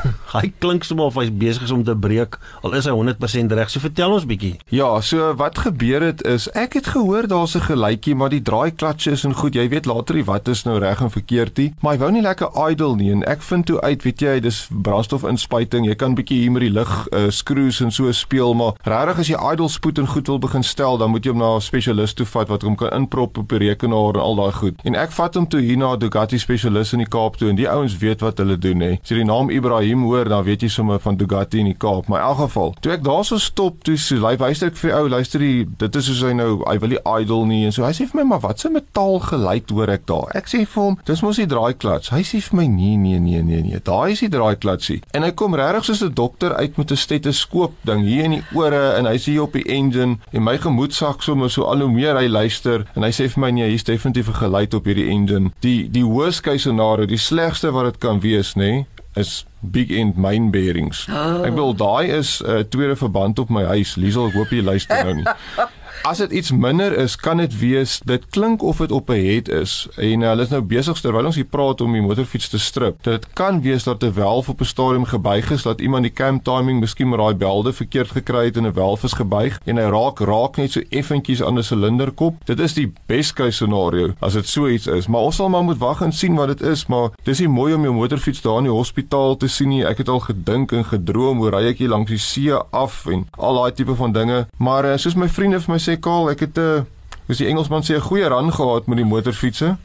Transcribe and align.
hy 0.35 0.51
klink 0.59 0.83
sommer 0.83 1.05
of 1.05 1.15
hy's 1.15 1.31
besig 1.31 1.71
om 1.71 1.83
te 1.83 1.95
breek 1.95 2.39
al 2.63 2.73
is 2.73 2.85
hy 2.85 2.91
100% 2.91 3.53
reg. 3.53 3.69
So 3.69 3.79
vertel 3.79 4.13
ons 4.13 4.25
bietjie. 4.25 4.57
Ja, 4.69 4.89
so 5.01 5.33
wat 5.39 5.57
gebeur 5.57 6.01
het 6.01 6.23
is 6.27 6.49
ek 6.57 6.73
het 6.79 6.87
gehoor 6.95 7.27
daar's 7.27 7.55
'n 7.55 7.67
gelykie 7.69 8.15
maar 8.15 8.29
die 8.29 8.41
draai 8.41 8.71
klatjies 8.71 9.23
en 9.23 9.33
goed, 9.33 9.55
jy 9.55 9.67
weet 9.69 9.85
later 9.85 10.15
die 10.15 10.25
wat 10.25 10.47
is 10.47 10.63
nou 10.65 10.79
reg 10.79 11.01
en 11.01 11.11
verkeerd 11.11 11.57
nie, 11.57 11.73
maar 11.81 11.93
hy 11.93 11.99
wou 11.99 12.11
nie 12.11 12.21
lekker 12.21 12.49
idle 12.69 12.95
nie 12.95 13.11
en 13.11 13.23
ek 13.23 13.41
vind 13.41 13.65
toe 13.65 13.81
uit, 13.81 14.03
weet 14.03 14.21
jy, 14.21 14.39
dis 14.39 14.67
brandstofinspuiting. 14.69 15.87
Jy 15.87 15.95
kan 15.99 16.15
bietjie 16.15 16.39
hier 16.43 16.51
met 16.51 16.65
die 16.65 16.73
lug 16.73 16.91
uh, 17.11 17.29
skroes 17.29 17.81
en 17.81 17.91
so 17.91 18.11
speel, 18.11 18.53
maar 18.53 18.77
regtig 18.83 19.19
as 19.19 19.31
jy 19.31 19.39
idle 19.51 19.69
spoed 19.69 20.01
en 20.01 20.07
goed 20.07 20.27
wil 20.27 20.39
begin 20.39 20.63
stel, 20.63 20.97
dan 20.97 21.13
moet 21.13 21.25
jy 21.25 21.33
hom 21.33 21.41
na 21.41 21.55
'n 21.55 21.61
spesialis 21.61 22.13
toe 22.13 22.25
vat 22.25 22.49
wat 22.49 22.63
hom 22.63 22.75
kan 22.75 22.93
inprop 22.93 23.37
op 23.37 23.49
die 23.49 23.59
rekenaar 23.59 24.15
en 24.15 24.21
al 24.21 24.35
daai 24.35 24.51
goed. 24.51 24.75
En 24.83 24.95
ek 24.95 25.11
vat 25.11 25.35
hom 25.35 25.47
toe 25.47 25.61
hier 25.61 25.77
na 25.77 25.93
'n 25.93 25.99
Ducati 25.99 26.39
spesialis 26.39 26.93
in 26.93 26.99
die 26.99 27.09
Kaap 27.09 27.37
toe 27.37 27.49
en 27.49 27.55
die 27.55 27.69
ouens 27.69 27.97
weet 27.97 28.21
wat 28.21 28.37
hulle 28.37 28.57
doen 28.57 28.81
hè. 28.81 28.97
So 29.03 29.15
die 29.15 29.23
naam 29.23 29.49
Ibrahim 29.73 30.03
hoor, 30.03 30.29
dan 30.29 30.43
weet 30.43 30.61
jy 30.61 30.69
sommer 30.69 30.99
van 31.01 31.15
Ducati 31.17 31.59
in 31.59 31.71
die 31.71 31.77
Kaap. 31.77 32.07
Maar 32.07 32.21
in 32.21 32.27
elk 32.27 32.37
geval, 32.43 32.73
toe 32.85 32.91
ek 32.93 33.03
daarso 33.05 33.39
stop, 33.41 33.79
toe 33.85 33.95
sê 33.97 34.19
hy 34.21 34.35
wys 34.37 34.61
ek 34.65 34.75
vir 34.77 34.93
ou, 34.99 35.07
luister 35.09 35.41
die 35.41 35.65
dit 35.81 35.97
is 35.97 36.05
soos 36.09 36.21
hy 36.27 36.33
nou, 36.37 36.59
hy 36.67 36.75
wil 36.83 36.93
nie 36.93 37.01
idle 37.01 37.47
nie 37.49 37.61
en 37.65 37.73
so. 37.73 37.85
Hy 37.87 37.95
sê 37.97 38.05
vir 38.09 38.19
my, 38.21 38.27
maar 38.33 38.43
wat 38.43 38.61
se 38.61 38.69
metaal 38.69 39.17
geluid 39.25 39.73
hoor 39.73 39.93
ek 39.95 40.05
daar? 40.09 40.29
Ek 40.37 40.51
sê 40.51 40.61
vir 40.61 40.81
hom, 40.83 40.97
dis 41.07 41.23
mos 41.25 41.39
die 41.41 41.47
draaiklats. 41.49 42.11
Hy 42.13 42.21
sê 42.27 42.41
vir 42.45 42.59
my, 42.59 42.67
nee 42.69 42.99
nee 43.01 43.21
nee 43.23 43.41
nee 43.41 43.63
nee, 43.65 43.81
daai 43.81 44.13
is 44.13 44.21
die 44.21 44.29
draaiklatsie. 44.33 44.99
En 45.17 45.25
hy 45.25 45.31
kom 45.39 45.57
regtig 45.57 45.89
soos 45.89 46.03
'n 46.05 46.13
dokter 46.13 46.53
uit 46.53 46.77
met 46.77 46.91
'n 46.91 47.03
stetoskoop 47.05 47.73
ding 47.89 48.05
hier 48.05 48.29
in 48.29 48.37
die 48.37 48.43
ore 48.53 48.93
en 48.99 49.09
hy 49.09 49.17
sê 49.17 49.39
op 49.41 49.57
die 49.57 49.65
engine 49.65 50.19
en 50.31 50.43
my 50.43 50.57
gemoed 50.57 50.93
sak 50.93 51.23
sommer 51.23 51.49
so 51.49 51.63
al 51.65 51.81
hoe 51.81 51.89
meer 51.89 52.15
hy 52.15 52.27
luister 52.27 52.85
en 52.95 53.03
hy 53.03 53.11
sê 53.11 53.27
vir 53.27 53.41
my 53.41 53.51
nee, 53.51 53.69
hier's 53.69 53.83
definitief 53.83 54.29
'n 54.29 54.41
geluid 54.45 54.73
op 54.73 54.85
hierdie 54.85 55.09
engine. 55.09 55.51
Die 55.61 55.89
die 55.89 56.05
worst 56.05 56.41
case 56.41 56.69
scenario, 56.69 57.05
die 57.05 57.17
slegste 57.17 57.71
wat 57.71 57.85
dit 57.85 57.97
kan 57.97 58.19
wees, 58.19 58.53
nê, 58.55 58.71
nee, 58.71 58.85
is 59.15 59.45
big 59.59 59.91
end 59.91 60.17
mine 60.17 60.49
bearings. 60.49 61.05
Oh. 61.09 61.43
Ek 61.43 61.53
bedoel 61.53 61.75
daai 61.75 62.09
is 62.17 62.41
'n 62.41 62.49
uh, 62.49 62.63
tweede 62.69 62.95
verband 62.95 63.39
op 63.39 63.49
my 63.49 63.63
huis. 63.63 63.95
Liesel, 63.95 64.27
ek 64.27 64.33
hoop 64.33 64.49
jy 64.49 64.61
luister 64.63 65.03
nou 65.03 65.15
nie. 65.21 65.27
As 66.01 66.17
dit 66.17 66.31
iets 66.31 66.51
minder 66.51 66.97
is, 66.97 67.15
kan 67.15 67.37
dit 67.37 67.59
wees 67.59 67.99
dit 68.05 68.25
klink 68.29 68.61
of 68.61 68.77
dit 68.77 68.91
op 68.91 69.09
'n 69.09 69.25
head 69.25 69.47
is 69.49 69.87
en 69.95 70.21
uh, 70.21 70.27
hulle 70.27 70.41
is 70.41 70.49
nou 70.49 70.61
besig 70.61 70.99
terwyl 71.01 71.25
ons 71.25 71.35
hier 71.35 71.45
praat 71.45 71.81
om 71.81 71.93
die 71.93 72.01
motorfiets 72.01 72.49
te 72.49 72.59
strip. 72.59 73.03
Dit 73.03 73.27
kan 73.33 73.61
wees 73.61 73.83
dat 73.83 74.03
'n 74.03 74.11
valve 74.11 74.51
op 74.51 74.61
'n 74.61 74.65
stadium 74.65 75.05
gebuig 75.05 75.51
is, 75.51 75.63
dat 75.63 75.81
iemand 75.81 76.03
die 76.03 76.13
cam 76.13 76.41
timing 76.41 76.79
miskien 76.79 77.09
met 77.09 77.19
daai 77.19 77.35
belde 77.35 77.73
verkeerd 77.73 78.11
gekry 78.11 78.45
het 78.45 78.57
en 78.57 78.65
'n 78.67 78.73
valve 78.73 79.05
is 79.05 79.13
gebuig 79.13 79.59
en 79.65 79.77
hy 79.77 79.83
raak 79.83 80.19
raak 80.19 80.57
net 80.57 80.71
so 80.71 80.81
effentjies 80.89 81.43
aan 81.43 81.57
'n 81.57 81.63
silinderkop. 81.63 82.35
Dit 82.45 82.59
is 82.59 82.73
die 82.73 82.93
best 83.05 83.33
case 83.33 83.51
scenario 83.51 84.13
as 84.19 84.33
dit 84.33 84.47
so 84.47 84.67
iets 84.67 84.87
is, 84.87 85.07
maar 85.07 85.21
ons 85.21 85.35
sal 85.35 85.49
maar 85.49 85.63
moet 85.63 85.77
wag 85.77 86.01
en 86.01 86.11
sien 86.11 86.35
wat 86.35 86.47
dit 86.47 86.61
is, 86.61 86.85
maar 86.85 87.09
dis 87.23 87.39
nie 87.39 87.47
mooi 87.47 87.73
om 87.73 87.83
jou 87.83 87.93
motorfiets 87.93 88.41
daar 88.41 88.57
in 88.57 88.63
die 88.63 88.71
hospitaal 88.71 89.37
te 89.37 89.47
sien 89.47 89.69
nie. 89.69 89.85
Ek 89.85 89.97
het 89.97 90.09
al 90.09 90.19
gedink 90.19 90.71
en 90.71 90.85
gedroom 90.85 91.37
hoe 91.37 91.49
ry 91.49 91.63
ek 91.67 91.77
hier 91.77 91.89
langs 91.89 92.09
die 92.09 92.17
see 92.17 92.53
af 92.71 93.05
en 93.05 93.27
al 93.37 93.55
daai 93.55 93.71
tipe 93.71 93.95
van 93.95 94.11
dinge, 94.11 94.47
maar 94.57 94.85
uh, 94.85 94.97
soos 94.97 95.15
my 95.15 95.29
vriende 95.29 95.59
vir 95.61 95.73
my 95.73 95.79
Karl, 95.99 96.29
ek 96.31 96.39
het 96.39 96.57
'n 96.57 96.85
Dis 97.27 97.37
die 97.37 97.47
Engelsman 97.47 97.83
sê 97.83 97.95
'n 97.95 98.01
goeie 98.01 98.27
ran 98.27 98.51
gehad 98.51 98.87
met 98.87 98.97
die 98.97 99.05
motorfietsse. 99.05 99.77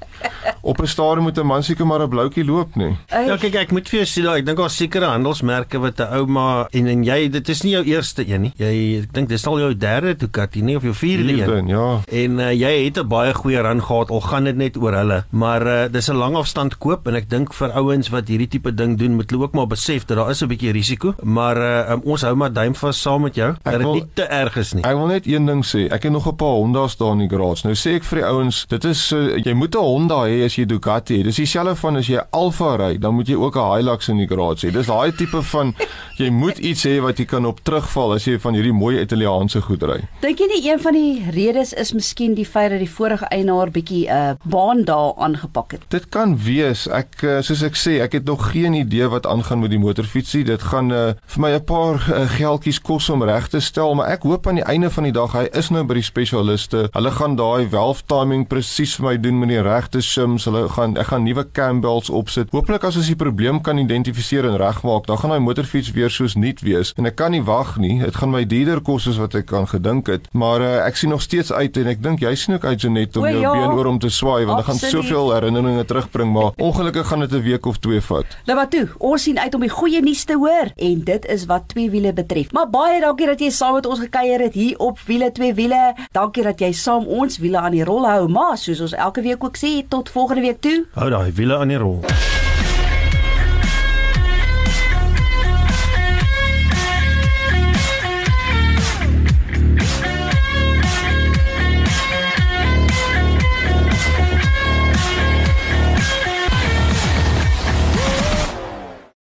Op 0.61 0.81
'n 0.83 0.87
stadium 0.87 1.23
moet 1.23 1.39
'n 1.39 1.47
man 1.47 1.63
seker 1.63 1.87
maar 1.87 2.03
'n 2.03 2.09
bloukie 2.09 2.45
loop 2.45 2.75
nie. 2.75 2.97
Ja, 3.09 3.37
kyk 3.37 3.55
ek 3.55 3.71
moet 3.71 3.89
vir 3.89 4.05
jou 4.05 4.07
sê 4.07 4.37
ek 4.39 4.47
dink 4.47 4.59
daar 4.59 4.71
sekere 4.71 5.05
handelsmerke 5.05 5.79
wat 5.79 6.01
'n 6.01 6.13
ou 6.13 6.27
maar 6.27 6.67
en 6.71 6.87
en 6.87 7.05
jy 7.05 7.31
dit 7.31 7.49
is 7.49 7.63
nie 7.63 7.73
jou 7.73 7.85
eerste 7.85 8.29
een 8.29 8.41
nie. 8.41 8.53
Jy 8.57 9.03
ek 9.03 9.13
dink 9.13 9.29
dis 9.29 9.47
al 9.47 9.59
jou 9.59 9.77
derde 9.77 10.17
Ducati 10.17 10.63
nie 10.63 10.77
of 10.77 10.83
jou 10.83 10.95
vierde 10.95 11.33
een. 11.33 11.45
Vierde, 11.45 11.63
ja. 11.67 12.01
En 12.09 12.39
uh, 12.39 12.53
jy 12.53 12.85
het 12.85 12.99
'n 12.99 13.09
baie 13.09 13.35
goeie 13.35 13.61
ran 13.61 13.83
gehad 13.83 14.11
al 14.11 14.21
gaan 14.21 14.45
dit 14.45 14.57
net 14.57 14.77
oor 14.77 14.93
hulle. 14.93 15.25
Maar 15.31 15.67
uh, 15.67 15.93
dis 15.93 16.09
'n 16.09 16.17
lang 16.17 16.37
afstand 16.37 16.79
koop 16.79 17.07
en 17.07 17.15
ek 17.15 17.31
dink 17.31 17.55
vir 17.55 17.71
ouens 17.71 18.09
wat 18.09 18.29
hierdie 18.29 18.49
tipe 18.49 18.75
ding 18.75 18.99
doen 18.99 19.15
moet 19.15 19.31
hulle 19.31 19.43
ook 19.43 19.55
maar 19.55 19.67
besef 19.67 20.05
dat 20.05 20.17
daar 20.17 20.31
is 20.31 20.43
'n 20.43 20.49
bietjie 20.49 20.73
risiko. 20.73 21.15
Maar 21.23 21.57
uh, 21.57 21.93
um, 21.93 22.01
ons 22.05 22.23
hou 22.23 22.35
maar 22.35 22.53
duim 22.53 22.75
vas 22.75 23.01
saam 23.01 23.23
met 23.23 23.35
jou. 23.35 23.55
Dat 23.63 23.79
dit 23.79 23.93
nie 23.93 24.05
te 24.15 24.23
erg 24.23 24.57
is 24.57 24.73
nie. 24.73 24.85
Ek 24.85 24.97
wil 24.97 25.07
net 25.07 25.27
een 25.27 25.47
ding 25.47 25.65
sê. 25.65 25.89
Ek 25.93 26.03
het 26.03 26.13
nog 26.13 26.27
'n 26.27 26.37
paar 26.37 26.59
Honda's 26.59 26.97
daar 26.97 27.13
in 27.13 27.19
die 27.19 27.28
garage. 27.31 27.67
Nou 27.67 27.75
sê 27.75 27.97
ek 27.99 28.05
vir 28.05 28.23
die 28.23 28.27
ouens, 28.29 28.65
dit 28.71 28.85
is 28.85 29.13
uh, 29.13 29.37
jy 29.37 29.55
moet 29.55 29.75
'n 29.75 29.85
Honda 29.85 30.21
hê 30.27 30.45
as 30.45 30.57
jy 30.57 30.65
Ducati 30.67 31.19
het. 31.19 31.25
Dis 31.25 31.37
dieselfde 31.37 31.77
van 31.77 31.97
as 31.97 32.07
jy 32.07 32.21
Alfa 32.31 32.77
ry, 32.77 32.99
dan 32.99 33.15
moet 33.15 33.29
jy 33.29 33.37
ook 33.37 33.57
'n 33.57 33.69
Hilux 33.77 34.09
in 34.09 34.19
die 34.19 34.29
garage 34.29 34.67
hê. 34.67 34.73
Dis 34.73 34.87
daai 34.87 35.13
tipe 35.13 35.43
van 35.43 35.75
jy 36.19 36.31
moet 36.31 36.59
iets 36.59 36.85
hê 36.87 36.99
wat 37.01 37.19
jy 37.19 37.25
kan 37.25 37.47
op 37.47 37.61
terugval 37.63 38.15
as 38.15 38.25
jy 38.25 38.39
van 38.39 38.55
hierdie 38.55 38.73
mooi 38.73 39.01
Italiaanse 39.01 39.61
goed 39.61 39.83
ry. 39.83 40.01
Dink 40.21 40.39
jy 40.39 40.47
nie 40.47 40.63
een 40.71 40.81
van 40.81 40.93
die 40.93 41.25
redes 41.31 41.73
is 41.73 41.93
miskien 41.93 42.35
die 42.35 42.47
feit 42.47 42.71
dat 42.71 42.83
die 42.83 42.91
vorige 42.91 43.29
eienaar 43.31 43.71
bietjie 43.71 44.07
'n 44.09 44.11
uh, 44.11 44.35
baan 44.45 44.85
daar 44.85 45.15
aangepak 45.17 45.73
het? 45.73 45.83
Dit 45.89 46.09
kan 46.09 46.37
wees. 46.37 46.89
Ek 46.89 47.23
uh, 47.23 47.41
soos 47.41 47.63
ek 47.63 47.77
sê, 47.77 48.01
ek 48.03 48.13
het 48.13 48.25
nog 48.25 48.51
geen 48.53 48.75
idee 48.75 49.09
wat 49.09 49.27
aangaan 49.27 49.61
met 49.61 49.71
die 49.71 49.79
motorfietsie. 49.79 50.45
Dit 50.45 50.63
gaan 50.63 50.91
uh, 50.91 51.13
vir 51.27 51.41
my 51.41 51.51
'n 51.55 51.65
paar 51.65 51.95
uh, 52.11 52.29
geldjies 52.31 52.81
kos 52.81 53.11
om 53.11 53.23
reg 53.23 53.49
te 53.49 53.61
stel, 53.61 53.95
maar 53.95 54.09
ek 54.09 54.23
hoop 54.23 54.47
aan 54.47 54.61
die 54.61 54.65
einde 54.65 54.91
van 54.91 55.05
die 55.05 55.13
dag 55.13 55.33
hy 55.33 55.49
is 55.53 55.71
nou 55.71 55.85
by 55.85 55.95
die 55.95 56.07
spesialiste. 56.07 56.89
Hulle 56.93 57.11
gaan 57.19 57.35
daai 57.39 57.67
valve 57.71 58.05
timing 58.07 58.45
presies 58.47 58.95
vir 58.99 59.05
my 59.09 59.15
doen 59.19 59.39
met 59.41 59.51
die 59.51 59.63
regte 59.65 60.01
shims. 60.05 60.47
Hulle 60.47 60.69
gaan 60.71 60.95
ek 61.01 61.11
gaan 61.11 61.25
nuwe 61.27 61.45
cambells 61.57 62.11
opsit. 62.15 62.53
Hoopelik 62.55 62.85
as 62.87 62.99
ons 63.01 63.09
die 63.11 63.19
probleem 63.19 63.59
kan 63.65 63.81
identifiseer 63.81 64.47
en 64.47 64.59
regmaak, 64.61 65.09
dan 65.09 65.19
gaan 65.19 65.35
daai 65.35 65.43
motorfiets 65.43 65.91
weer 65.97 66.13
soos 66.15 66.37
nuut 66.39 66.63
wees. 66.63 66.93
En 66.99 67.09
ek 67.11 67.17
kan 67.19 67.35
nie 67.35 67.43
wag 67.43 67.75
nie. 67.83 67.97
Dit 68.05 68.21
gaan 68.21 68.31
my 68.31 68.45
duurder 68.47 68.83
kos 68.87 69.09
as 69.11 69.19
wat 69.19 69.35
ek 69.39 69.49
kan 69.51 69.67
gedink 69.71 70.11
het. 70.13 70.29
Maar 70.33 70.63
uh, 70.63 70.71
ek 70.87 71.01
sien 71.01 71.11
nog 71.11 71.25
steeds 71.25 71.51
uit 71.53 71.81
en 71.83 71.91
ek 71.91 72.03
dink 72.05 72.23
jy 72.23 72.35
sien 72.39 72.55
ook 72.59 72.69
uit 72.69 72.87
Janet 72.87 73.19
om 73.19 73.27
O, 73.27 73.33
jou 73.33 73.43
ja. 73.43 73.55
been 73.57 73.75
oor 73.79 73.91
om 73.91 73.99
te 73.99 74.13
swaai 74.15 74.47
want 74.47 74.63
dit 74.63 74.69
gaan 74.69 74.81
soveel 74.83 75.33
herinneringe 75.35 75.85
terugbring, 75.91 76.31
maar 76.33 76.55
ongelukkig 76.55 77.09
gaan 77.11 77.27
dit 77.27 77.35
'n 77.35 77.43
week 77.43 77.67
of 77.67 77.83
twee 77.83 78.01
vat. 78.01 78.39
Nou 78.47 78.59
wat 78.59 78.71
toe? 78.71 78.87
Ons 78.99 79.23
sien 79.23 79.39
uit 79.39 79.55
om 79.55 79.61
die 79.61 79.75
goeie 79.75 80.03
nuus 80.03 80.25
te 80.25 80.37
hoor 80.39 80.71
en 80.77 81.05
dit 81.05 81.27
is 81.27 81.47
wat 81.47 81.69
twee 81.69 81.91
wiele 81.91 82.13
betref. 82.13 82.53
Maar 82.53 82.71
baie 82.71 83.01
dankie 83.01 83.27
dat 83.27 83.41
jy 83.41 83.51
saam 83.51 83.75
met 83.75 83.87
ons 83.87 83.99
gekuier 83.99 84.41
het 84.41 84.55
hier 84.55 84.79
op 84.79 84.99
wiele 85.07 85.33
twee 85.33 85.55
wiele. 85.55 85.95
Dankie 86.13 86.43
dat 86.43 86.61
jy 86.61 86.73
saam 86.73 87.08
ons 87.09 87.41
wiele 87.43 87.59
aan 87.59 87.77
die 87.77 87.85
rol 87.85 88.07
hou. 88.09 88.29
Maar 88.29 88.59
soos 88.61 88.81
ons 88.89 88.97
elke 88.97 89.25
week 89.25 89.45
ook 89.45 89.57
sê, 89.57 89.81
tot 89.89 90.13
volgende 90.13 90.45
week 90.47 90.61
toe. 90.61 90.85
Hou 90.99 91.11
daai 91.11 91.33
wiele 91.33 91.59
aan 91.59 91.75
die 91.75 91.81
rol. 91.81 92.01